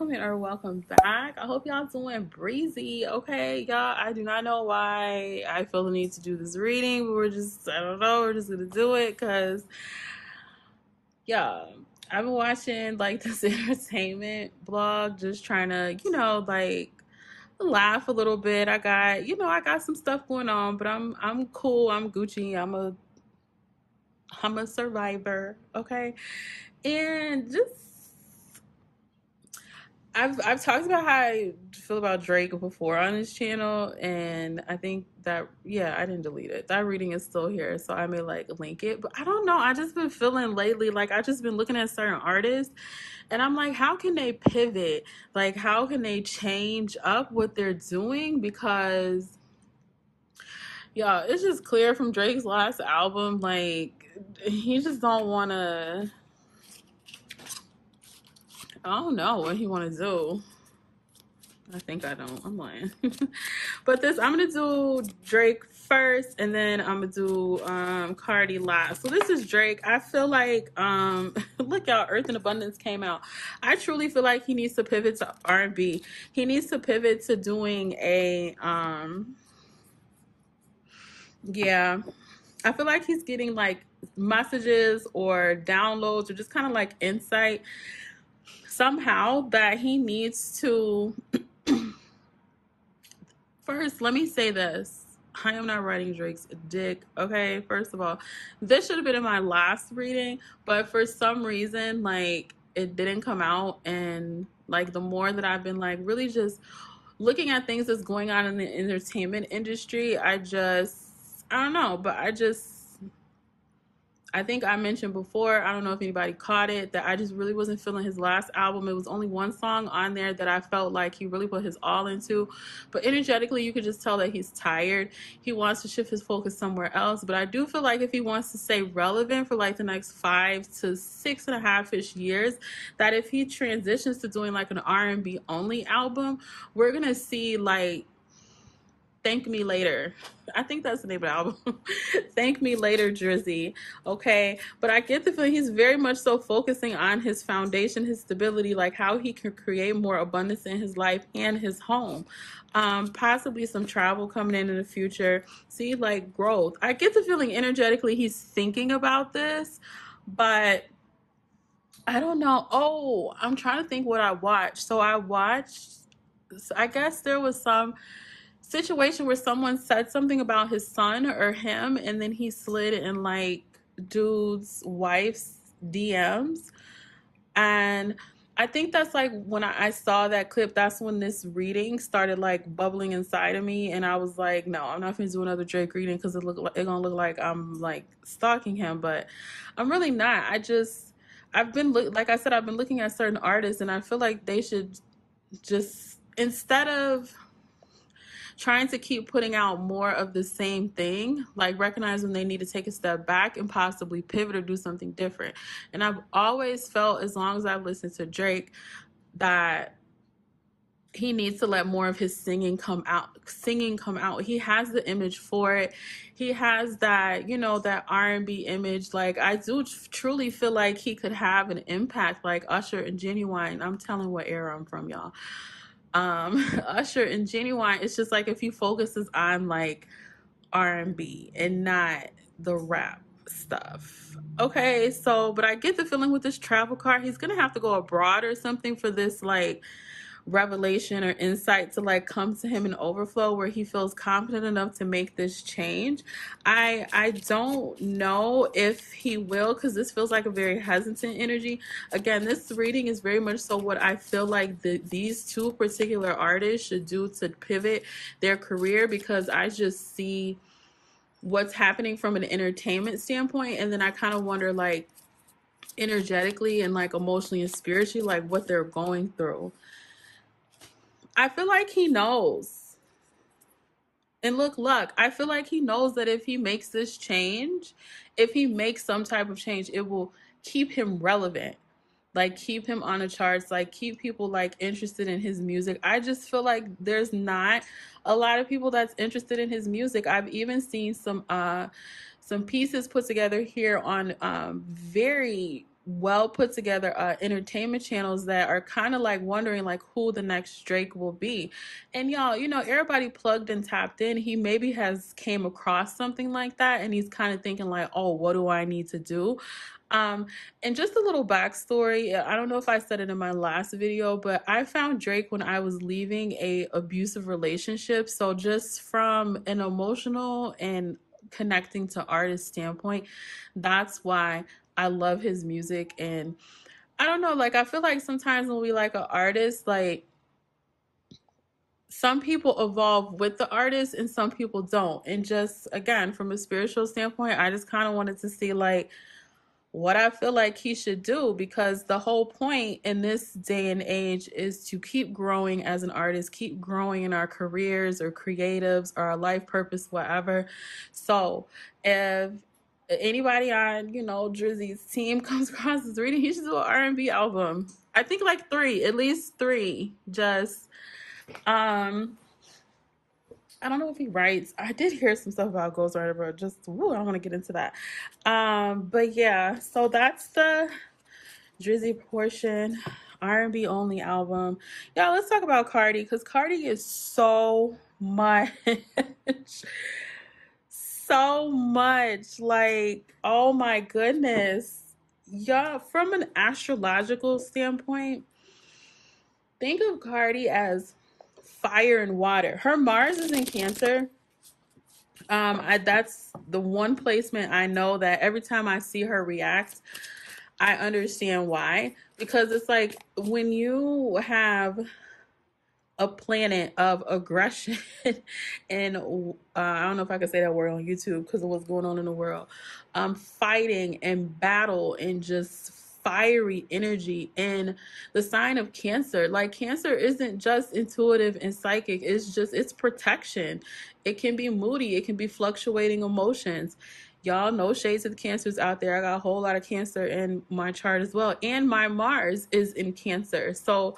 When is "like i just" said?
40.90-41.42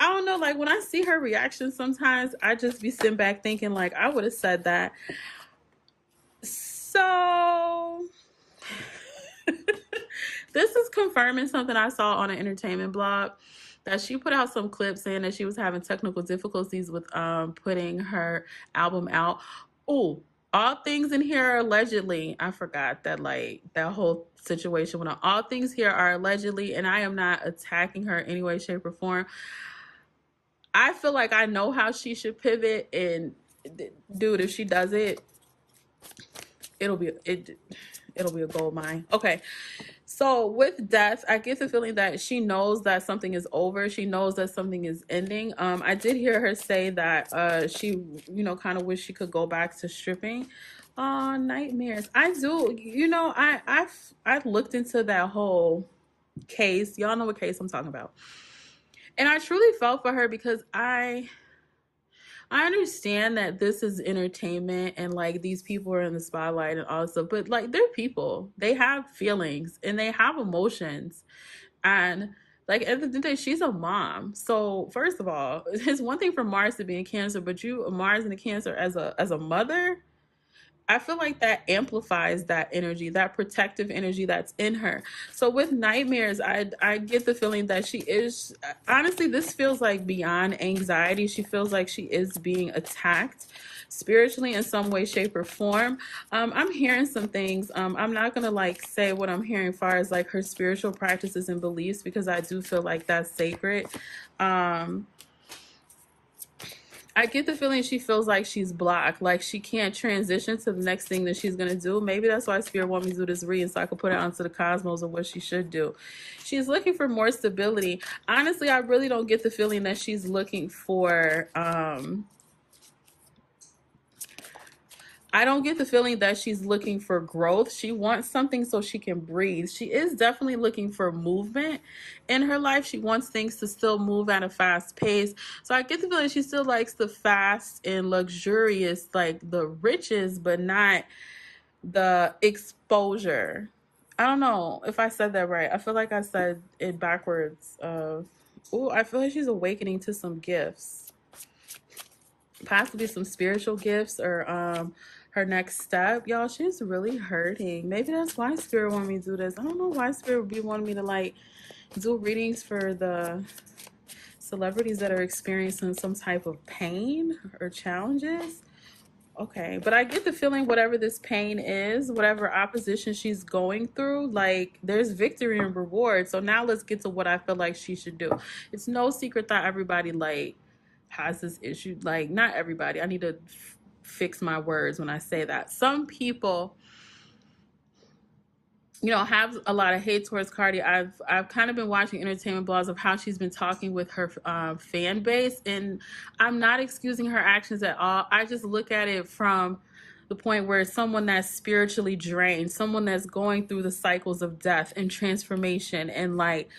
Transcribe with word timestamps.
i 0.00 0.06
don't 0.06 0.24
know 0.24 0.36
like 0.36 0.56
when 0.56 0.68
i 0.68 0.80
see 0.80 1.02
her 1.02 1.18
reaction 1.18 1.72
sometimes 1.72 2.36
i 2.40 2.54
just 2.54 2.80
be 2.80 2.88
sitting 2.88 3.16
back 3.16 3.42
thinking 3.42 3.74
like 3.74 3.92
i 3.94 4.08
would 4.08 4.24
have 4.24 4.32
said 4.32 4.64
that. 4.64 4.92
So 6.42 8.04
this 10.52 10.76
is 10.76 10.88
confirming 10.90 11.48
something 11.48 11.76
I 11.76 11.88
saw 11.88 12.16
on 12.16 12.30
an 12.30 12.38
entertainment 12.38 12.92
blog 12.92 13.32
that 13.84 14.00
she 14.00 14.16
put 14.16 14.32
out 14.32 14.52
some 14.52 14.68
clips 14.68 15.02
saying 15.02 15.22
that 15.22 15.34
she 15.34 15.44
was 15.44 15.56
having 15.56 15.80
technical 15.80 16.22
difficulties 16.22 16.90
with 16.90 17.14
um 17.16 17.52
putting 17.54 17.98
her 17.98 18.46
album 18.74 19.08
out. 19.10 19.40
Oh, 19.88 20.22
all 20.52 20.76
things 20.76 21.12
in 21.12 21.20
here 21.20 21.44
are 21.44 21.58
allegedly. 21.58 22.36
I 22.38 22.50
forgot 22.50 23.04
that 23.04 23.20
like 23.20 23.62
that 23.74 23.92
whole 23.92 24.28
situation 24.40 24.98
when 24.98 25.08
all 25.08 25.42
things 25.42 25.72
here 25.72 25.90
are 25.90 26.12
allegedly, 26.12 26.74
and 26.74 26.86
I 26.86 27.00
am 27.00 27.14
not 27.14 27.46
attacking 27.46 28.04
her 28.04 28.20
any 28.20 28.42
way, 28.42 28.58
shape, 28.58 28.84
or 28.84 28.92
form. 28.92 29.26
I 30.74 30.92
feel 30.92 31.12
like 31.12 31.32
I 31.32 31.46
know 31.46 31.70
how 31.72 31.92
she 31.92 32.14
should 32.14 32.40
pivot, 32.40 32.88
and 32.92 33.34
dude, 34.16 34.40
if 34.40 34.50
she 34.50 34.64
does 34.64 34.92
it, 34.92 35.20
it'll 36.80 36.96
be 36.96 37.12
it. 37.24 37.58
It'll 38.14 38.32
be 38.32 38.42
a 38.42 38.46
gold 38.46 38.74
mine. 38.74 39.06
Okay, 39.10 39.40
so 40.14 40.46
with 40.46 40.90
death, 40.90 41.24
I 41.26 41.38
get 41.38 41.58
the 41.58 41.70
feeling 41.70 41.94
that 41.94 42.20
she 42.20 42.38
knows 42.38 42.82
that 42.82 43.02
something 43.02 43.32
is 43.32 43.48
over. 43.50 43.88
She 43.88 44.04
knows 44.04 44.34
that 44.34 44.50
something 44.50 44.84
is 44.84 45.02
ending. 45.08 45.54
Um, 45.56 45.82
I 45.86 45.94
did 45.94 46.16
hear 46.16 46.38
her 46.38 46.54
say 46.54 46.90
that 46.90 47.32
uh, 47.32 47.66
she, 47.66 48.02
you 48.30 48.44
know, 48.44 48.54
kind 48.54 48.78
of 48.78 48.84
wish 48.84 49.02
she 49.02 49.14
could 49.14 49.30
go 49.30 49.46
back 49.46 49.74
to 49.78 49.88
stripping. 49.88 50.48
Oh, 50.98 51.36
nightmares. 51.36 52.10
I 52.14 52.34
do. 52.34 52.76
You 52.78 53.08
know, 53.08 53.32
I 53.34 53.62
I 53.66 53.86
I 54.26 54.42
looked 54.44 54.74
into 54.74 55.02
that 55.02 55.30
whole 55.30 55.88
case. 56.46 56.98
Y'all 56.98 57.16
know 57.16 57.24
what 57.24 57.40
case 57.40 57.58
I'm 57.58 57.70
talking 57.70 57.88
about. 57.88 58.12
And 59.16 59.30
I 59.30 59.38
truly 59.38 59.72
felt 59.78 60.02
for 60.02 60.12
her 60.12 60.28
because 60.28 60.62
I 60.74 61.30
I 62.52 62.66
understand 62.66 63.38
that 63.38 63.58
this 63.58 63.82
is 63.82 63.98
entertainment 63.98 64.94
and 64.98 65.14
like 65.14 65.40
these 65.40 65.62
people 65.62 65.94
are 65.94 66.02
in 66.02 66.12
the 66.12 66.20
spotlight 66.20 66.76
and 66.76 66.86
all 66.86 67.08
stuff, 67.08 67.28
but 67.30 67.48
like 67.48 67.72
they're 67.72 67.88
people. 67.88 68.52
They 68.58 68.74
have 68.74 69.06
feelings 69.14 69.78
and 69.82 69.98
they 69.98 70.10
have 70.10 70.36
emotions. 70.36 71.24
And 71.82 72.28
like 72.68 72.82
at 72.82 72.86
the 72.86 72.92
end 72.92 73.04
of 73.04 73.12
the 73.14 73.20
day, 73.20 73.36
she's 73.36 73.62
a 73.62 73.72
mom. 73.72 74.34
So 74.34 74.90
first 74.92 75.18
of 75.18 75.28
all, 75.28 75.64
it's 75.72 76.02
one 76.02 76.18
thing 76.18 76.32
for 76.32 76.44
Mars 76.44 76.76
to 76.76 76.84
be 76.84 76.98
in 76.98 77.06
cancer, 77.06 77.40
but 77.40 77.64
you 77.64 77.88
Mars 77.90 78.24
in 78.24 78.30
the 78.30 78.36
cancer 78.36 78.76
as 78.76 78.96
a 78.96 79.14
as 79.18 79.30
a 79.30 79.38
mother, 79.38 80.04
I 80.88 80.98
feel 80.98 81.16
like 81.16 81.40
that 81.40 81.62
amplifies 81.68 82.44
that 82.46 82.68
energy, 82.72 83.08
that 83.10 83.34
protective 83.34 83.90
energy 83.90 84.24
that's 84.24 84.54
in 84.58 84.74
her. 84.74 85.02
So 85.32 85.48
with 85.48 85.72
nightmares, 85.72 86.40
I 86.40 86.70
I 86.80 86.98
get 86.98 87.24
the 87.24 87.34
feeling 87.34 87.66
that 87.68 87.86
she 87.86 87.98
is 87.98 88.54
honestly 88.88 89.26
this 89.26 89.52
feels 89.52 89.80
like 89.80 90.06
beyond 90.06 90.60
anxiety. 90.60 91.26
She 91.26 91.42
feels 91.42 91.72
like 91.72 91.88
she 91.88 92.02
is 92.02 92.36
being 92.38 92.70
attacked 92.70 93.46
spiritually 93.92 94.54
in 94.54 94.62
some 94.62 94.88
way 94.88 95.04
shape 95.04 95.36
or 95.36 95.44
form 95.44 95.98
um, 96.32 96.50
i'm 96.54 96.72
hearing 96.72 97.04
some 97.04 97.28
things 97.28 97.70
um, 97.74 97.94
i'm 97.98 98.14
not 98.14 98.34
gonna 98.34 98.50
like 98.50 98.80
say 98.80 99.12
what 99.12 99.28
i'm 99.28 99.42
hearing 99.42 99.70
far 99.70 99.98
as 99.98 100.10
like 100.10 100.26
her 100.28 100.40
spiritual 100.40 100.90
practices 100.90 101.50
and 101.50 101.60
beliefs 101.60 102.02
because 102.02 102.26
i 102.26 102.40
do 102.40 102.62
feel 102.62 102.80
like 102.80 103.06
that's 103.06 103.30
sacred 103.30 103.86
um, 104.40 105.06
I 107.14 107.26
get 107.26 107.44
the 107.44 107.54
feeling 107.54 107.82
she 107.82 107.98
feels 107.98 108.26
like 108.26 108.46
she's 108.46 108.72
blocked, 108.72 109.20
like 109.20 109.42
she 109.42 109.60
can't 109.60 109.94
transition 109.94 110.56
to 110.58 110.72
the 110.72 110.82
next 110.82 111.08
thing 111.08 111.24
that 111.24 111.36
she's 111.36 111.56
gonna 111.56 111.74
do. 111.74 112.00
Maybe 112.00 112.26
that's 112.26 112.46
why 112.46 112.58
Spirit 112.60 112.88
want 112.88 113.04
me 113.04 113.10
to 113.10 113.16
do 113.18 113.26
this 113.26 113.44
reading 113.44 113.68
so 113.68 113.82
I 113.82 113.86
can 113.86 113.98
put 113.98 114.12
it 114.12 114.18
onto 114.18 114.42
the 114.42 114.48
cosmos 114.48 115.02
of 115.02 115.10
what 115.10 115.26
she 115.26 115.38
should 115.38 115.68
do. 115.68 115.94
She's 116.42 116.68
looking 116.68 116.94
for 116.94 117.08
more 117.08 117.30
stability. 117.30 118.02
Honestly, 118.28 118.70
I 118.70 118.78
really 118.78 119.08
don't 119.08 119.26
get 119.26 119.42
the 119.42 119.50
feeling 119.50 119.82
that 119.82 119.98
she's 119.98 120.26
looking 120.26 120.70
for 120.70 121.50
um 121.54 122.26
I 125.34 125.46
don't 125.46 125.62
get 125.62 125.78
the 125.78 125.86
feeling 125.86 126.18
that 126.18 126.36
she's 126.36 126.64
looking 126.64 127.00
for 127.00 127.18
growth. 127.18 127.72
She 127.72 127.90
wants 127.90 128.28
something 128.28 128.66
so 128.66 128.82
she 128.82 128.98
can 128.98 129.18
breathe. 129.18 129.70
She 129.70 129.86
is 129.86 130.14
definitely 130.14 130.56
looking 130.56 130.92
for 130.92 131.10
movement 131.10 131.80
in 132.28 132.42
her 132.42 132.58
life. 132.58 132.84
She 132.84 132.98
wants 132.98 133.30
things 133.30 133.56
to 133.56 133.66
still 133.66 133.98
move 133.98 134.28
at 134.28 134.42
a 134.42 134.50
fast 134.50 134.94
pace. 134.94 135.32
So 135.62 135.74
I 135.74 135.82
get 135.82 136.02
the 136.02 136.08
feeling 136.08 136.28
she 136.28 136.42
still 136.42 136.64
likes 136.64 136.92
the 136.92 137.08
fast 137.08 137.86
and 137.86 138.10
luxurious, 138.10 139.08
like 139.14 139.38
the 139.50 139.68
riches, 139.68 140.38
but 140.38 140.60
not 140.60 141.04
the 141.82 142.34
exposure. 142.42 143.70
I 144.18 144.26
don't 144.26 144.40
know 144.40 144.82
if 144.86 144.98
I 144.98 145.08
said 145.08 145.32
that 145.32 145.48
right. 145.48 145.70
I 145.72 145.78
feel 145.78 145.94
like 145.94 146.12
I 146.12 146.20
said 146.20 146.60
it 146.78 146.98
backwards. 146.98 147.78
Of, 147.80 148.26
oh, 148.70 148.90
I 148.90 149.02
feel 149.02 149.20
like 149.20 149.32
she's 149.32 149.46
awakening 149.46 150.00
to 150.00 150.12
some 150.12 150.40
gifts 150.40 151.12
possibly 152.64 153.06
some 153.06 153.24
spiritual 153.24 153.76
gifts 153.76 154.20
or 154.20 154.48
um 154.48 154.94
her 155.32 155.44
next 155.46 155.80
step. 155.80 156.28
Y'all, 156.28 156.46
she's 156.46 156.82
really 156.82 157.16
hurting. 157.16 157.88
Maybe 157.88 158.12
that's 158.12 158.36
why 158.36 158.54
Spirit 158.54 158.92
want 158.92 159.06
me 159.06 159.18
to 159.18 159.24
do 159.24 159.36
this. 159.36 159.54
I 159.58 159.62
don't 159.62 159.78
know 159.78 159.88
why 159.88 160.10
Spirit 160.12 160.40
would 160.40 160.50
be 160.50 160.60
wanting 160.60 160.86
me 160.86 160.94
to 160.94 161.02
like 161.02 161.34
do 161.98 162.16
readings 162.16 162.62
for 162.62 162.94
the 162.94 163.42
celebrities 164.38 164.98
that 164.98 165.10
are 165.10 165.22
experiencing 165.22 165.94
some 165.94 166.14
type 166.14 166.44
of 166.44 166.64
pain 166.66 167.38
or 167.60 167.70
challenges. 167.70 168.62
Okay, 169.40 169.80
but 169.82 169.94
I 169.94 170.04
get 170.04 170.26
the 170.26 170.32
feeling 170.32 170.66
whatever 170.66 170.98
this 170.98 171.18
pain 171.20 171.58
is, 171.58 172.12
whatever 172.12 172.52
opposition 172.52 173.14
she's 173.14 173.42
going 173.42 173.86
through, 173.88 174.26
like 174.26 174.78
there's 174.82 175.12
victory 175.12 175.58
and 175.58 175.74
reward. 175.74 176.28
So 176.28 176.40
now 176.40 176.62
let's 176.62 176.82
get 176.82 177.00
to 177.00 177.08
what 177.08 177.26
I 177.26 177.38
feel 177.38 177.56
like 177.56 177.74
she 177.74 177.96
should 177.96 178.18
do. 178.18 178.30
It's 178.70 178.86
no 178.86 179.08
secret 179.08 179.48
that 179.48 179.64
everybody 179.64 180.12
like 180.12 180.56
has 181.08 181.40
this 181.40 181.58
issue. 181.62 181.98
Like 182.02 182.28
not 182.28 182.54
everybody. 182.54 183.00
I 183.00 183.06
need 183.06 183.22
to 183.22 183.38
fix 184.02 184.42
my 184.42 184.58
words 184.58 184.98
when 184.98 185.08
I 185.08 185.18
say 185.18 185.44
that. 185.44 185.70
Some 185.70 186.06
people 186.06 186.76
you 189.02 189.10
know, 189.10 189.24
have 189.24 189.58
a 189.66 189.74
lot 189.74 189.94
of 189.94 190.00
hate 190.00 190.26
towards 190.28 190.48
Cardi. 190.48 190.80
I've 190.80 191.20
I've 191.28 191.48
kind 191.48 191.68
of 191.68 191.74
been 191.74 191.88
watching 191.88 192.20
entertainment 192.22 192.68
blogs 192.68 192.86
of 192.88 192.96
how 192.96 193.16
she's 193.16 193.36
been 193.36 193.50
talking 193.50 193.92
with 193.92 194.12
her 194.12 194.30
uh, 194.44 194.76
fan 194.76 195.20
base, 195.24 195.60
and 195.66 196.00
I'm 196.38 196.60
not 196.60 196.78
excusing 196.78 197.26
her 197.26 197.38
actions 197.38 197.82
at 197.82 197.98
all. 197.98 198.28
I 198.30 198.44
just 198.44 198.64
look 198.64 198.92
at 198.92 199.08
it 199.08 199.26
from 199.26 199.80
the 200.28 200.36
point 200.36 200.68
where 200.68 200.84
someone 200.84 201.26
that's 201.26 201.50
spiritually 201.50 202.14
drained, 202.14 202.70
someone 202.70 203.04
that's 203.04 203.26
going 203.26 203.66
through 203.66 203.82
the 203.82 203.90
cycles 203.90 204.40
of 204.40 204.60
death 204.60 204.92
and 204.94 205.10
transformation, 205.10 206.08
and 206.08 206.36
like 206.36 206.70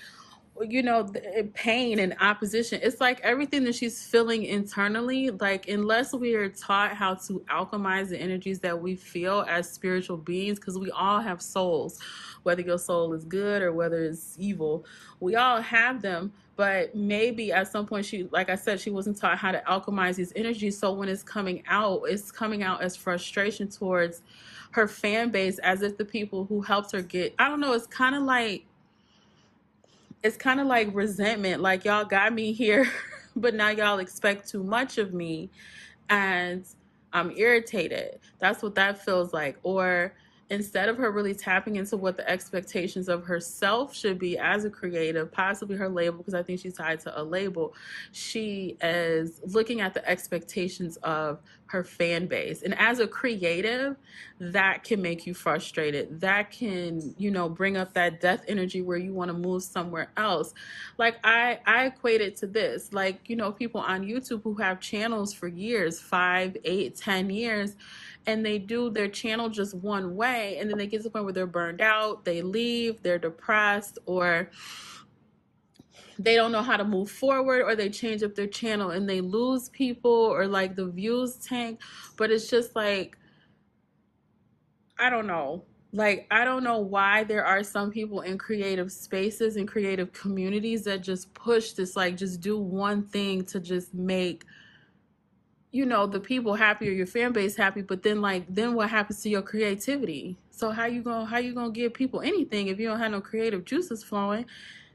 you 0.62 0.84
know 0.84 1.10
eh, 1.16 1.44
pain 1.54 2.00
and 2.00 2.16
opposition. 2.22 2.80
It's 2.84 3.02
like 3.02 3.20
everything 3.22 3.64
that 3.66 3.76
she's 3.76 4.06
feeling 4.06 4.44
internally 4.44 5.32
like 5.32 5.68
unless 5.68 6.14
we 6.14 6.36
are 6.36 6.50
taught 6.50 6.94
how 6.94 7.16
to 7.16 7.44
alchemize 7.50 8.10
the 8.10 8.20
energies 8.20 8.60
that 8.60 8.80
we 8.80 8.96
feel 8.96 9.46
as 9.48 9.70
spiritual 9.70 10.18
beings 10.18 10.60
because 10.60 10.78
we 10.78 10.92
all 10.92 11.20
have 11.20 11.42
souls 11.42 12.00
whether 12.44 12.62
your 12.62 12.78
soul 12.78 13.14
is 13.14 13.24
good 13.24 13.62
or 13.62 13.72
whether 13.72 14.04
it's 14.04 14.36
evil 14.38 14.86
we 15.20 15.36
all 15.36 15.62
have 15.62 16.02
them. 16.02 16.32
But 16.56 16.96
maybe 16.96 17.52
at 17.52 17.68
some 17.72 17.88
point 17.88 18.06
she 18.06 18.28
like 18.32 18.50
i 18.50 18.56
said 18.56 18.80
she 18.80 18.92
wasn't 18.92 19.18
taught 19.18 19.40
how 19.40 19.52
to 19.52 19.64
alchemize 19.68 20.16
these 20.16 20.34
energies. 20.36 20.78
So 20.78 20.94
when 20.94 21.10
it's 21.10 21.24
coming 21.24 21.64
out 21.68 22.04
it's 22.08 22.32
coming 22.32 22.62
out 22.62 22.84
as 22.84 22.96
frustration 22.96 23.70
towards 23.70 24.22
her 24.72 24.88
fan 24.88 25.30
base 25.30 25.60
as 25.60 25.82
if 25.82 25.98
the 25.98 26.06
people 26.06 26.46
who 26.46 26.60
helped 26.60 26.92
her 26.92 27.02
get 27.04 27.36
i 27.38 27.48
don't 27.48 27.60
know 27.60 27.74
it's 27.74 27.86
kind 27.86 28.16
of 28.16 28.24
like 28.24 28.66
it's 30.24 30.38
kind 30.38 30.60
of 30.60 30.68
like 30.68 30.90
resentment 30.94 31.62
like 31.62 31.86
y'all 31.86 32.06
got 32.06 32.34
me 32.34 32.54
here 32.54 32.90
but 33.36 33.54
now 33.54 33.70
y'all 33.70 34.00
expect 34.00 34.48
too 34.50 34.64
much 34.64 34.98
of 34.98 35.14
me 35.14 35.50
and 36.10 36.66
i'm 37.14 37.32
irritated. 37.38 38.20
That's 38.40 38.62
what 38.62 38.76
that 38.76 39.04
feels 39.04 39.34
like. 39.34 39.58
Or 39.64 40.14
instead 40.50 40.90
of 40.90 40.98
her 40.98 41.12
really 41.12 41.34
tapping 41.34 41.78
into 41.78 41.98
what 41.98 42.18
the 42.18 42.30
expectations 42.30 43.10
of 43.10 43.24
herself 43.24 43.96
should 43.96 44.20
be 44.20 44.38
as 44.38 44.66
a 44.66 44.70
creative, 44.70 45.32
possibly 45.32 45.76
her 45.76 45.90
label, 45.90 46.18
because 46.18 46.34
I 46.34 46.44
think 46.44 46.60
she's 46.60 46.76
tied 46.76 47.00
to 47.02 47.20
a 47.20 47.24
label, 47.24 47.74
she 48.12 48.78
is 48.82 49.42
looking 49.46 49.82
at 49.82 49.94
the 49.94 50.08
expectations 50.08 50.98
of 50.98 51.42
her 51.74 51.84
fan 51.84 52.28
base. 52.28 52.62
And 52.62 52.78
as 52.78 53.00
a 53.00 53.08
creative, 53.08 53.96
that 54.40 54.84
can 54.84 55.02
make 55.02 55.26
you 55.26 55.34
frustrated. 55.34 56.22
That 56.22 56.52
can, 56.52 57.16
you 57.18 57.32
know, 57.32 57.50
bring 57.50 57.78
up 57.78 57.94
that 57.94 58.22
death 58.22 58.44
energy 58.48 58.84
where 58.84 58.98
you 58.98 59.12
want 59.12 59.30
to 59.30 59.34
move 59.34 59.64
somewhere 59.64 60.12
else. 60.16 60.54
Like 61.00 61.18
I 61.24 61.60
I 61.66 61.86
equate 61.86 62.22
it 62.22 62.36
to 62.38 62.48
this. 62.48 62.94
Like, 62.94 63.28
you 63.28 63.36
know, 63.36 63.52
people 63.52 63.82
on 63.82 64.04
YouTube 64.04 64.44
who 64.44 64.54
have 64.56 64.80
channels 64.82 65.34
for 65.34 65.48
years, 65.48 66.00
five, 66.00 66.56
eight, 66.64 66.96
ten 66.96 67.32
years 67.32 67.76
and 68.26 68.46
they 68.46 68.58
do 68.58 68.90
their 68.90 69.08
channel 69.08 69.50
just 69.50 69.76
one 69.76 70.16
way 70.16 70.58
and 70.60 70.70
then 70.70 70.78
they 70.78 70.88
get 70.88 70.98
to 70.98 71.04
the 71.04 71.10
point 71.10 71.26
where 71.26 71.34
they're 71.34 71.46
burned 71.46 71.82
out 71.82 72.24
they 72.26 72.42
leave 72.42 73.02
they're 73.04 73.20
depressed 73.20 74.00
or 74.06 74.50
they 76.20 76.36
don't 76.36 76.52
know 76.52 76.62
how 76.62 76.78
to 76.78 76.84
move 76.84 77.10
forward 77.10 77.64
or 77.64 77.76
they 77.76 77.90
change 77.90 78.24
up 78.24 78.36
their 78.36 78.48
channel 78.48 78.92
and 78.92 79.10
they 79.10 79.22
lose 79.22 79.70
people 79.70 80.12
or 80.12 80.48
like 80.48 80.76
the 80.76 80.86
views 80.86 81.36
tank. 81.36 81.82
But 82.18 82.32
it's 82.32 82.50
just 82.50 82.76
like 82.76 83.18
i 85.00 85.10
don't 85.10 85.28
know. 85.28 85.66
Like 85.92 86.28
i 86.32 86.44
don't 86.44 86.64
know 86.64 86.80
why 86.80 87.24
there 87.24 87.46
are 87.46 87.64
some 87.64 87.92
people 87.92 88.22
in 88.22 88.38
creative 88.38 88.92
spaces 88.92 89.58
and 89.58 89.68
creative 89.68 90.14
communities 90.14 90.84
that 90.86 91.02
just 91.02 91.34
push 91.34 91.72
this 91.74 91.96
like 91.96 92.18
just 92.18 92.42
do 92.42 92.58
one 92.58 93.04
thing 93.04 93.46
to 93.46 93.60
just 93.60 93.94
make 93.94 94.46
you 95.74 95.88
know 95.88 96.06
the 96.06 96.20
people 96.20 96.54
happy 96.54 96.88
or 96.88 96.92
your 96.92 97.08
fan 97.08 97.34
base 97.34 97.56
happy 97.56 97.82
but 97.82 98.04
then 98.04 98.22
like 98.22 98.46
then 98.48 98.76
what 98.76 98.90
happens 98.92 99.22
to 99.24 99.30
your 99.30 99.42
creativity? 99.42 100.38
So 100.52 100.70
how 100.70 100.86
you 100.86 101.02
gonna 101.02 101.26
how 101.26 101.40
you 101.40 101.54
gonna 101.54 101.72
give 101.72 101.96
people 101.96 102.22
anything 102.22 102.68
if 102.68 102.80
you 102.80 102.88
don't 102.88 103.00
have 103.00 103.12
no 103.12 103.20
creative 103.20 103.66
juices 103.66 104.04
flowing? 104.04 104.46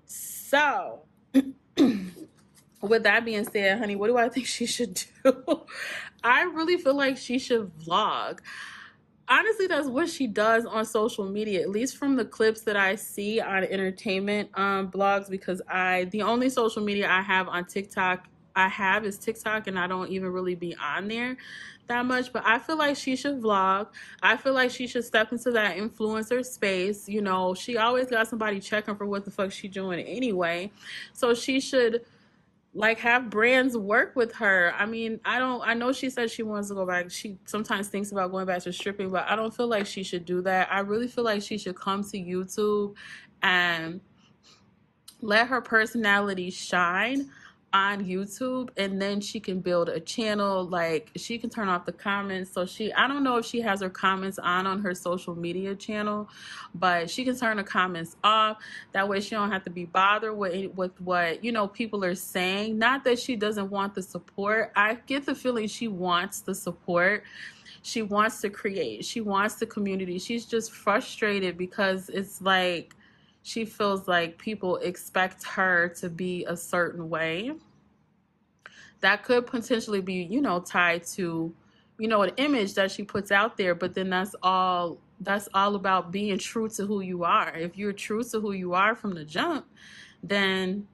So 0.06 1.00
with 1.34 3.02
that 3.02 3.24
being 3.24 3.44
said 3.44 3.76
honey 3.78 3.96
what 3.96 4.06
do 4.06 4.16
i 4.16 4.28
think 4.28 4.46
she 4.56 4.66
should 4.66 5.02
do? 5.24 5.62
I 6.22 6.42
really 6.42 6.78
feel 6.78 6.94
like 6.94 7.16
she 7.16 7.38
should 7.38 7.70
vlog. 7.78 8.38
Honestly 9.28 9.66
that's 9.66 9.88
what 9.88 10.08
she 10.08 10.28
does 10.28 10.64
on 10.64 10.84
social 10.84 11.28
media 11.28 11.60
at 11.60 11.70
least 11.70 11.96
from 11.96 12.14
the 12.14 12.24
clips 12.24 12.60
that 12.62 12.76
i 12.76 12.94
see 12.94 13.40
on 13.40 13.64
entertainment 13.64 14.48
um, 14.54 14.90
blogs 14.90 15.28
because 15.28 15.60
i 15.68 16.04
the 16.12 16.22
only 16.22 16.48
social 16.48 16.82
media 16.82 17.10
i 17.10 17.20
have 17.20 17.48
on 17.48 17.64
tiktok 17.64 18.28
I 18.58 18.68
have 18.68 19.04
is 19.04 19.18
TikTok 19.18 19.68
and 19.68 19.78
I 19.78 19.86
don't 19.86 20.10
even 20.10 20.32
really 20.32 20.56
be 20.56 20.74
on 20.76 21.06
there 21.06 21.36
that 21.86 22.04
much, 22.04 22.32
but 22.32 22.42
I 22.44 22.58
feel 22.58 22.76
like 22.76 22.96
she 22.96 23.14
should 23.14 23.40
vlog. 23.40 23.88
I 24.20 24.36
feel 24.36 24.52
like 24.52 24.70
she 24.70 24.86
should 24.86 25.04
step 25.04 25.32
into 25.32 25.52
that 25.52 25.76
influencer 25.76 26.44
space. 26.44 27.08
You 27.08 27.22
know, 27.22 27.54
she 27.54 27.76
always 27.76 28.08
got 28.08 28.26
somebody 28.26 28.60
checking 28.60 28.96
for 28.96 29.06
what 29.06 29.24
the 29.24 29.30
fuck 29.30 29.52
she 29.52 29.68
doing 29.68 30.00
anyway. 30.00 30.72
So 31.12 31.34
she 31.34 31.60
should 31.60 32.04
like 32.74 32.98
have 32.98 33.30
brands 33.30 33.76
work 33.76 34.16
with 34.16 34.34
her. 34.34 34.74
I 34.76 34.86
mean, 34.86 35.20
I 35.24 35.38
don't 35.38 35.62
I 35.66 35.74
know 35.74 35.92
she 35.92 36.10
said 36.10 36.30
she 36.30 36.42
wants 36.42 36.68
to 36.68 36.74
go 36.74 36.84
back. 36.84 37.10
She 37.10 37.38
sometimes 37.46 37.88
thinks 37.88 38.10
about 38.10 38.32
going 38.32 38.46
back 38.46 38.62
to 38.64 38.72
stripping, 38.72 39.10
but 39.10 39.24
I 39.28 39.36
don't 39.36 39.54
feel 39.54 39.68
like 39.68 39.86
she 39.86 40.02
should 40.02 40.24
do 40.24 40.42
that. 40.42 40.68
I 40.70 40.80
really 40.80 41.08
feel 41.08 41.24
like 41.24 41.42
she 41.42 41.58
should 41.58 41.76
come 41.76 42.02
to 42.04 42.18
YouTube 42.18 42.94
and 43.42 44.00
let 45.20 45.48
her 45.48 45.60
personality 45.60 46.50
shine 46.50 47.30
on 47.72 48.04
YouTube 48.04 48.70
and 48.78 49.00
then 49.00 49.20
she 49.20 49.38
can 49.38 49.60
build 49.60 49.90
a 49.90 50.00
channel 50.00 50.64
like 50.64 51.10
she 51.16 51.36
can 51.36 51.50
turn 51.50 51.68
off 51.68 51.84
the 51.84 51.92
comments. 51.92 52.50
So 52.50 52.64
she 52.64 52.92
I 52.94 53.06
don't 53.06 53.22
know 53.22 53.36
if 53.36 53.44
she 53.44 53.60
has 53.60 53.82
her 53.82 53.90
comments 53.90 54.38
on 54.38 54.66
on 54.66 54.80
her 54.80 54.94
social 54.94 55.34
media 55.34 55.74
channel 55.74 56.28
but 56.74 57.10
she 57.10 57.24
can 57.24 57.36
turn 57.36 57.58
the 57.58 57.64
comments 57.64 58.16
off. 58.24 58.56
That 58.92 59.08
way 59.08 59.20
she 59.20 59.30
don't 59.30 59.50
have 59.50 59.64
to 59.64 59.70
be 59.70 59.84
bothered 59.84 60.36
with 60.36 60.72
with 60.74 60.98
what 61.00 61.44
you 61.44 61.52
know 61.52 61.68
people 61.68 62.04
are 62.04 62.14
saying. 62.14 62.78
Not 62.78 63.04
that 63.04 63.18
she 63.18 63.36
doesn't 63.36 63.70
want 63.70 63.94
the 63.94 64.02
support. 64.02 64.72
I 64.74 64.94
get 65.06 65.26
the 65.26 65.34
feeling 65.34 65.68
she 65.68 65.88
wants 65.88 66.40
the 66.40 66.54
support. 66.54 67.24
She 67.82 68.02
wants 68.02 68.40
to 68.40 68.50
create. 68.50 69.04
She 69.04 69.20
wants 69.20 69.56
the 69.56 69.66
community. 69.66 70.18
She's 70.18 70.46
just 70.46 70.72
frustrated 70.72 71.56
because 71.56 72.08
it's 72.08 72.40
like 72.40 72.94
she 73.48 73.64
feels 73.64 74.06
like 74.06 74.36
people 74.36 74.76
expect 74.76 75.42
her 75.42 75.88
to 75.88 76.10
be 76.10 76.44
a 76.44 76.54
certain 76.54 77.08
way. 77.08 77.52
That 79.00 79.24
could 79.24 79.46
potentially 79.46 80.02
be 80.02 80.24
you 80.30 80.42
know 80.42 80.60
tied 80.60 81.06
to 81.14 81.54
you 81.98 82.08
know 82.08 82.22
an 82.22 82.32
image 82.36 82.74
that 82.74 82.90
she 82.90 83.04
puts 83.04 83.32
out 83.32 83.56
there 83.56 83.74
but 83.74 83.94
then 83.94 84.10
that's 84.10 84.34
all 84.42 84.98
that's 85.20 85.48
all 85.54 85.76
about 85.76 86.12
being 86.12 86.36
true 86.38 86.68
to 86.68 86.84
who 86.84 87.00
you 87.00 87.24
are. 87.24 87.54
If 87.56 87.78
you're 87.78 87.94
true 87.94 88.22
to 88.24 88.38
who 88.38 88.52
you 88.52 88.74
are 88.74 88.94
from 88.94 89.14
the 89.14 89.24
jump 89.24 89.64
then 90.22 90.86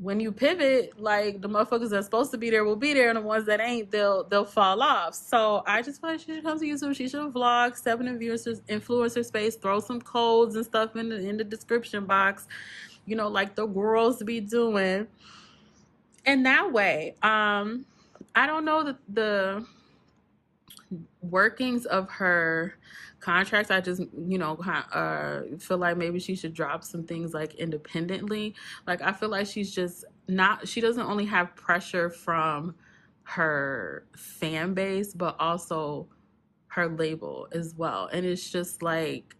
when 0.00 0.20
you 0.20 0.30
pivot, 0.30 0.98
like 0.98 1.42
the 1.42 1.48
motherfuckers 1.48 1.90
that's 1.90 2.06
supposed 2.06 2.30
to 2.30 2.38
be 2.38 2.50
there 2.50 2.64
will 2.64 2.76
be 2.76 2.94
there, 2.94 3.08
and 3.08 3.16
the 3.16 3.22
ones 3.22 3.46
that 3.46 3.60
ain't, 3.60 3.90
they'll 3.90 4.24
they'll 4.24 4.44
fall 4.44 4.80
off. 4.80 5.14
So 5.14 5.64
I 5.66 5.82
just 5.82 6.00
feel 6.00 6.10
like 6.10 6.20
she 6.20 6.34
should 6.34 6.44
come 6.44 6.58
to 6.58 6.64
YouTube. 6.64 6.94
She 6.94 7.08
should 7.08 7.32
vlog, 7.32 7.76
step 7.76 8.00
in 8.00 8.06
influencer 8.06 8.60
influencer 8.68 9.24
space, 9.24 9.56
throw 9.56 9.80
some 9.80 10.00
codes 10.00 10.54
and 10.54 10.64
stuff 10.64 10.94
in 10.94 11.08
the 11.08 11.16
in 11.28 11.36
the 11.36 11.44
description 11.44 12.06
box, 12.06 12.46
you 13.06 13.16
know, 13.16 13.28
like 13.28 13.56
the 13.56 13.66
girls 13.66 14.22
be 14.22 14.40
doing. 14.40 15.08
And 16.24 16.46
that 16.46 16.72
way, 16.72 17.16
um, 17.22 17.84
I 18.36 18.46
don't 18.46 18.64
know 18.64 18.84
the 18.84 18.96
the 19.08 19.66
workings 21.22 21.86
of 21.86 22.08
her 22.08 22.74
contracts 23.20 23.70
i 23.70 23.80
just 23.80 24.02
you 24.26 24.38
know 24.38 24.56
uh, 24.92 25.42
feel 25.58 25.78
like 25.78 25.96
maybe 25.96 26.18
she 26.18 26.34
should 26.34 26.54
drop 26.54 26.84
some 26.84 27.04
things 27.04 27.34
like 27.34 27.54
independently 27.54 28.54
like 28.86 29.02
i 29.02 29.12
feel 29.12 29.28
like 29.28 29.46
she's 29.46 29.74
just 29.74 30.04
not 30.28 30.66
she 30.66 30.80
doesn't 30.80 31.06
only 31.06 31.24
have 31.24 31.54
pressure 31.56 32.10
from 32.10 32.74
her 33.24 34.06
fan 34.16 34.72
base 34.72 35.12
but 35.12 35.36
also 35.38 36.08
her 36.68 36.88
label 36.88 37.48
as 37.52 37.74
well 37.76 38.08
and 38.12 38.24
it's 38.24 38.50
just 38.50 38.82
like 38.82 39.36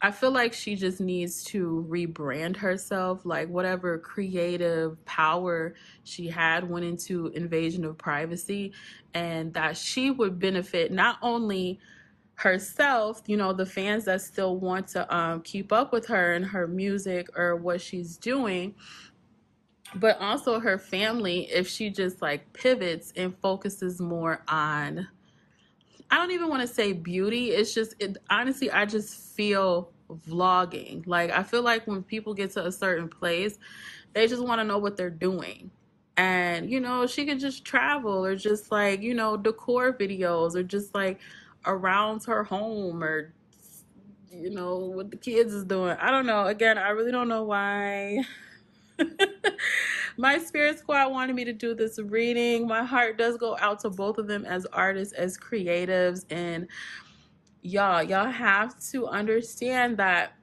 I 0.00 0.12
feel 0.12 0.30
like 0.30 0.52
she 0.52 0.76
just 0.76 1.00
needs 1.00 1.42
to 1.44 1.84
rebrand 1.90 2.56
herself. 2.56 3.22
Like 3.24 3.48
whatever 3.48 3.98
creative 3.98 5.04
power 5.04 5.74
she 6.04 6.28
had 6.28 6.68
went 6.68 6.84
into 6.84 7.28
invasion 7.28 7.84
of 7.84 7.98
privacy, 7.98 8.72
and 9.12 9.52
that 9.54 9.76
she 9.76 10.10
would 10.10 10.38
benefit 10.38 10.92
not 10.92 11.18
only 11.20 11.80
herself, 12.38 13.22
you 13.26 13.36
know, 13.36 13.52
the 13.52 13.66
fans 13.66 14.04
that 14.04 14.20
still 14.20 14.56
want 14.56 14.86
to 14.86 15.14
um, 15.16 15.42
keep 15.42 15.72
up 15.72 15.92
with 15.92 16.06
her 16.06 16.34
and 16.34 16.44
her 16.44 16.68
music 16.68 17.28
or 17.36 17.56
what 17.56 17.80
she's 17.80 18.16
doing, 18.16 18.74
but 19.96 20.20
also 20.20 20.60
her 20.60 20.78
family 20.78 21.50
if 21.50 21.66
she 21.66 21.90
just 21.90 22.22
like 22.22 22.52
pivots 22.52 23.12
and 23.16 23.36
focuses 23.40 24.00
more 24.00 24.44
on 24.46 25.08
I 26.10 26.16
don't 26.16 26.30
even 26.30 26.48
want 26.48 26.62
to 26.62 26.68
say 26.68 26.92
beauty. 26.92 27.50
It's 27.50 27.74
just 27.74 27.94
it, 27.98 28.16
honestly, 28.30 28.70
I 28.70 28.86
just 28.86 29.34
feel 29.36 29.92
vlogging. 30.08 31.06
Like 31.06 31.30
I 31.30 31.42
feel 31.42 31.62
like 31.62 31.86
when 31.86 32.02
people 32.02 32.34
get 32.34 32.52
to 32.52 32.66
a 32.66 32.72
certain 32.72 33.08
place, 33.08 33.58
they 34.14 34.26
just 34.26 34.42
want 34.42 34.60
to 34.60 34.64
know 34.64 34.78
what 34.78 34.96
they're 34.96 35.10
doing. 35.10 35.70
And 36.16 36.70
you 36.70 36.80
know, 36.80 37.06
she 37.06 37.26
could 37.26 37.40
just 37.40 37.64
travel 37.64 38.24
or 38.24 38.36
just 38.36 38.70
like, 38.70 39.02
you 39.02 39.12
know, 39.12 39.36
decor 39.36 39.92
videos 39.92 40.54
or 40.54 40.62
just 40.62 40.94
like 40.94 41.20
around 41.68 42.24
her 42.24 42.42
home 42.42 43.02
or 43.02 43.32
you 44.30 44.50
know, 44.50 44.76
what 44.76 45.10
the 45.10 45.16
kids 45.16 45.52
is 45.52 45.64
doing. 45.64 45.96
I 46.00 46.10
don't 46.10 46.26
know. 46.26 46.46
Again, 46.46 46.78
I 46.78 46.90
really 46.90 47.10
don't 47.10 47.28
know 47.28 47.44
why 47.44 48.24
my 50.16 50.38
spirit 50.38 50.78
squad 50.78 51.10
wanted 51.10 51.34
me 51.34 51.44
to 51.44 51.52
do 51.52 51.74
this 51.74 51.98
reading. 51.98 52.66
My 52.66 52.84
heart 52.84 53.18
does 53.18 53.36
go 53.36 53.56
out 53.58 53.80
to 53.80 53.90
both 53.90 54.18
of 54.18 54.26
them 54.26 54.44
as 54.44 54.66
artists, 54.66 55.14
as 55.14 55.38
creatives, 55.38 56.24
and 56.30 56.68
y'all, 57.62 58.02
y'all 58.02 58.30
have 58.30 58.78
to 58.90 59.06
understand 59.06 59.96
that 59.96 60.34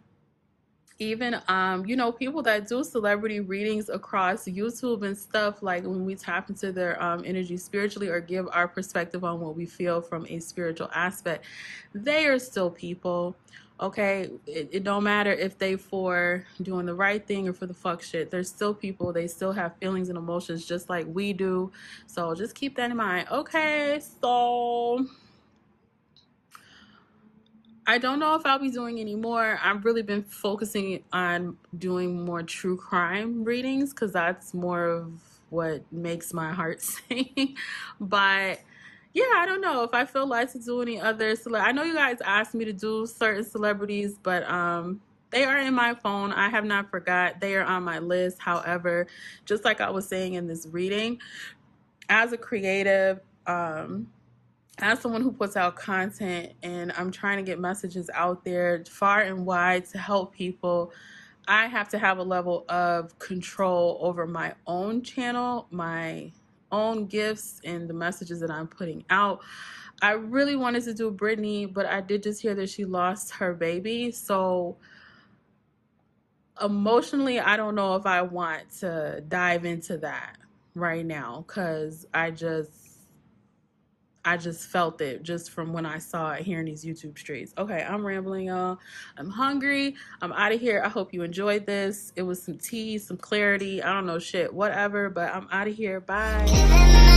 even 0.99 1.39
um 1.47 1.85
you 1.85 1.95
know 1.95 2.11
people 2.11 2.41
that 2.41 2.67
do 2.67 2.83
celebrity 2.83 3.41
readings 3.41 3.89
across 3.89 4.45
youtube 4.45 5.05
and 5.05 5.17
stuff 5.17 5.61
like 5.61 5.83
when 5.83 6.05
we 6.05 6.15
tap 6.15 6.49
into 6.49 6.71
their 6.71 7.01
um 7.03 7.21
energy 7.25 7.57
spiritually 7.57 8.07
or 8.07 8.21
give 8.21 8.47
our 8.51 8.67
perspective 8.67 9.23
on 9.23 9.39
what 9.39 9.55
we 9.55 9.65
feel 9.65 10.01
from 10.01 10.25
a 10.29 10.39
spiritual 10.39 10.89
aspect 10.93 11.45
they 11.93 12.27
are 12.27 12.39
still 12.39 12.69
people 12.69 13.35
okay? 13.79 14.29
It, 14.47 14.69
it 14.71 14.83
don't 14.83 15.03
matter 15.03 15.31
if 15.31 15.57
they 15.57 15.75
for 15.75 16.45
doing 16.61 16.85
the 16.85 16.93
right 16.93 17.25
thing 17.25 17.47
or 17.47 17.53
for 17.53 17.65
the 17.65 17.73
fuck 17.73 18.01
shit. 18.01 18.31
They're 18.31 18.43
still 18.43 18.73
people. 18.73 19.11
They 19.11 19.27
still 19.27 19.51
have 19.51 19.75
feelings 19.77 20.09
and 20.09 20.17
emotions 20.17 20.65
just 20.65 20.89
like 20.89 21.05
we 21.09 21.33
do. 21.33 21.71
So 22.07 22.33
just 22.35 22.55
keep 22.55 22.75
that 22.77 22.91
in 22.91 22.97
mind. 22.97 23.27
Okay 23.29 23.99
so 24.21 25.05
I 27.87 27.99
don't 27.99 28.19
know 28.19 28.35
if 28.35 28.45
I'll 28.45 28.59
be 28.59 28.71
doing 28.71 28.99
any 28.99 29.15
more. 29.15 29.59
I've 29.63 29.85
really 29.85 30.01
been 30.01 30.23
focusing 30.23 31.03
on 31.13 31.57
doing 31.77 32.25
more 32.25 32.41
true 32.41 32.77
crime 32.77 33.43
readings 33.43 33.91
because 33.91 34.11
that's 34.11 34.53
more 34.53 34.85
of 34.85 35.11
what 35.49 35.83
makes 35.91 36.33
my 36.33 36.51
heart 36.51 36.81
sing. 37.09 37.55
but 37.99 38.59
yeah, 39.13 39.23
I 39.35 39.45
don't 39.45 39.61
know 39.61 39.83
if 39.83 39.93
I 39.93 40.05
feel 40.05 40.27
like 40.27 40.51
to 40.53 40.59
do 40.59 40.81
any 40.81 40.99
other. 40.99 41.35
Cele- 41.35 41.57
I 41.57 41.71
know 41.71 41.83
you 41.83 41.93
guys 41.93 42.17
asked 42.25 42.55
me 42.55 42.65
to 42.65 42.73
do 42.73 43.05
certain 43.05 43.43
celebrities, 43.43 44.17
but 44.21 44.49
um, 44.49 44.99
they 45.29 45.45
are 45.45 45.57
in 45.57 45.73
my 45.73 45.93
phone. 45.93 46.33
I 46.33 46.49
have 46.49 46.65
not 46.65 46.89
forgot. 46.89 47.39
They 47.39 47.55
are 47.55 47.63
on 47.63 47.83
my 47.83 47.99
list. 47.99 48.39
However, 48.39 49.07
just 49.45 49.63
like 49.63 49.79
I 49.79 49.91
was 49.91 50.07
saying 50.07 50.33
in 50.33 50.47
this 50.47 50.67
reading, 50.69 51.19
as 52.09 52.33
a 52.33 52.37
creative, 52.37 53.21
um, 53.47 54.07
as 54.79 54.99
someone 54.99 55.21
who 55.21 55.31
puts 55.31 55.55
out 55.55 55.75
content 55.75 56.53
and 56.61 56.91
I'm 56.97 57.11
trying 57.11 57.37
to 57.37 57.43
get 57.43 57.59
messages 57.59 58.09
out 58.13 58.43
there 58.43 58.83
far 58.89 59.21
and 59.21 59.45
wide 59.45 59.85
to 59.91 59.97
help 59.97 60.33
people, 60.33 60.91
I 61.47 61.67
have 61.67 61.89
to 61.89 61.97
have 61.97 62.17
a 62.17 62.23
level 62.23 62.65
of 62.67 63.17
control 63.19 63.97
over 64.01 64.27
my 64.27 64.53
own 64.67 65.01
channel, 65.01 65.67
my 65.71 66.31
own 66.71 67.05
gifts 67.05 67.61
and 67.63 67.87
the 67.87 67.93
messages 67.93 68.39
that 68.41 68.51
I'm 68.51 68.67
putting 68.67 69.05
out. 69.09 69.41
I 70.01 70.11
really 70.11 70.55
wanted 70.55 70.83
to 70.85 70.93
do 70.93 71.09
Brittany, 71.11 71.65
but 71.65 71.85
I 71.85 72.01
did 72.01 72.23
just 72.23 72.41
hear 72.41 72.53
that 72.55 72.69
she 72.69 72.83
lost 72.83 73.31
her 73.35 73.53
baby. 73.53 74.11
So 74.11 74.75
emotionally, 76.61 77.39
I 77.39 77.55
don't 77.55 77.75
know 77.75 77.95
if 77.95 78.05
I 78.05 78.23
want 78.23 78.69
to 78.79 79.23
dive 79.27 79.63
into 79.63 79.97
that 79.99 80.37
right 80.73 81.05
now 81.05 81.45
because 81.47 82.05
I 82.13 82.31
just. 82.31 82.84
I 84.25 84.37
just 84.37 84.67
felt 84.67 85.01
it 85.01 85.21
just 85.21 85.51
from 85.51 85.71
when 85.71 85.85
I 85.85 85.99
saw 85.99 86.31
it 86.31 86.41
here 86.41 86.59
in 86.59 86.65
these 86.65 86.83
YouTube 86.83 87.17
streets. 87.17 87.53
Okay, 87.57 87.85
I'm 87.87 88.05
rambling, 88.05 88.47
y'all. 88.47 88.79
I'm 89.17 89.29
hungry. 89.29 89.95
I'm 90.21 90.33
out 90.33 90.51
of 90.51 90.59
here. 90.59 90.81
I 90.83 90.89
hope 90.89 91.13
you 91.13 91.21
enjoyed 91.21 91.67
this. 91.67 92.11
It 92.15 92.23
was 92.23 92.41
some 92.41 92.57
tea, 92.57 92.97
some 92.97 93.17
clarity. 93.17 93.83
I 93.83 93.93
don't 93.93 94.07
know 94.07 94.19
shit, 94.19 94.51
whatever, 94.51 95.09
but 95.11 95.33
I'm 95.33 95.47
out 95.51 95.67
of 95.67 95.75
here. 95.75 95.99
Bye. 96.01 97.14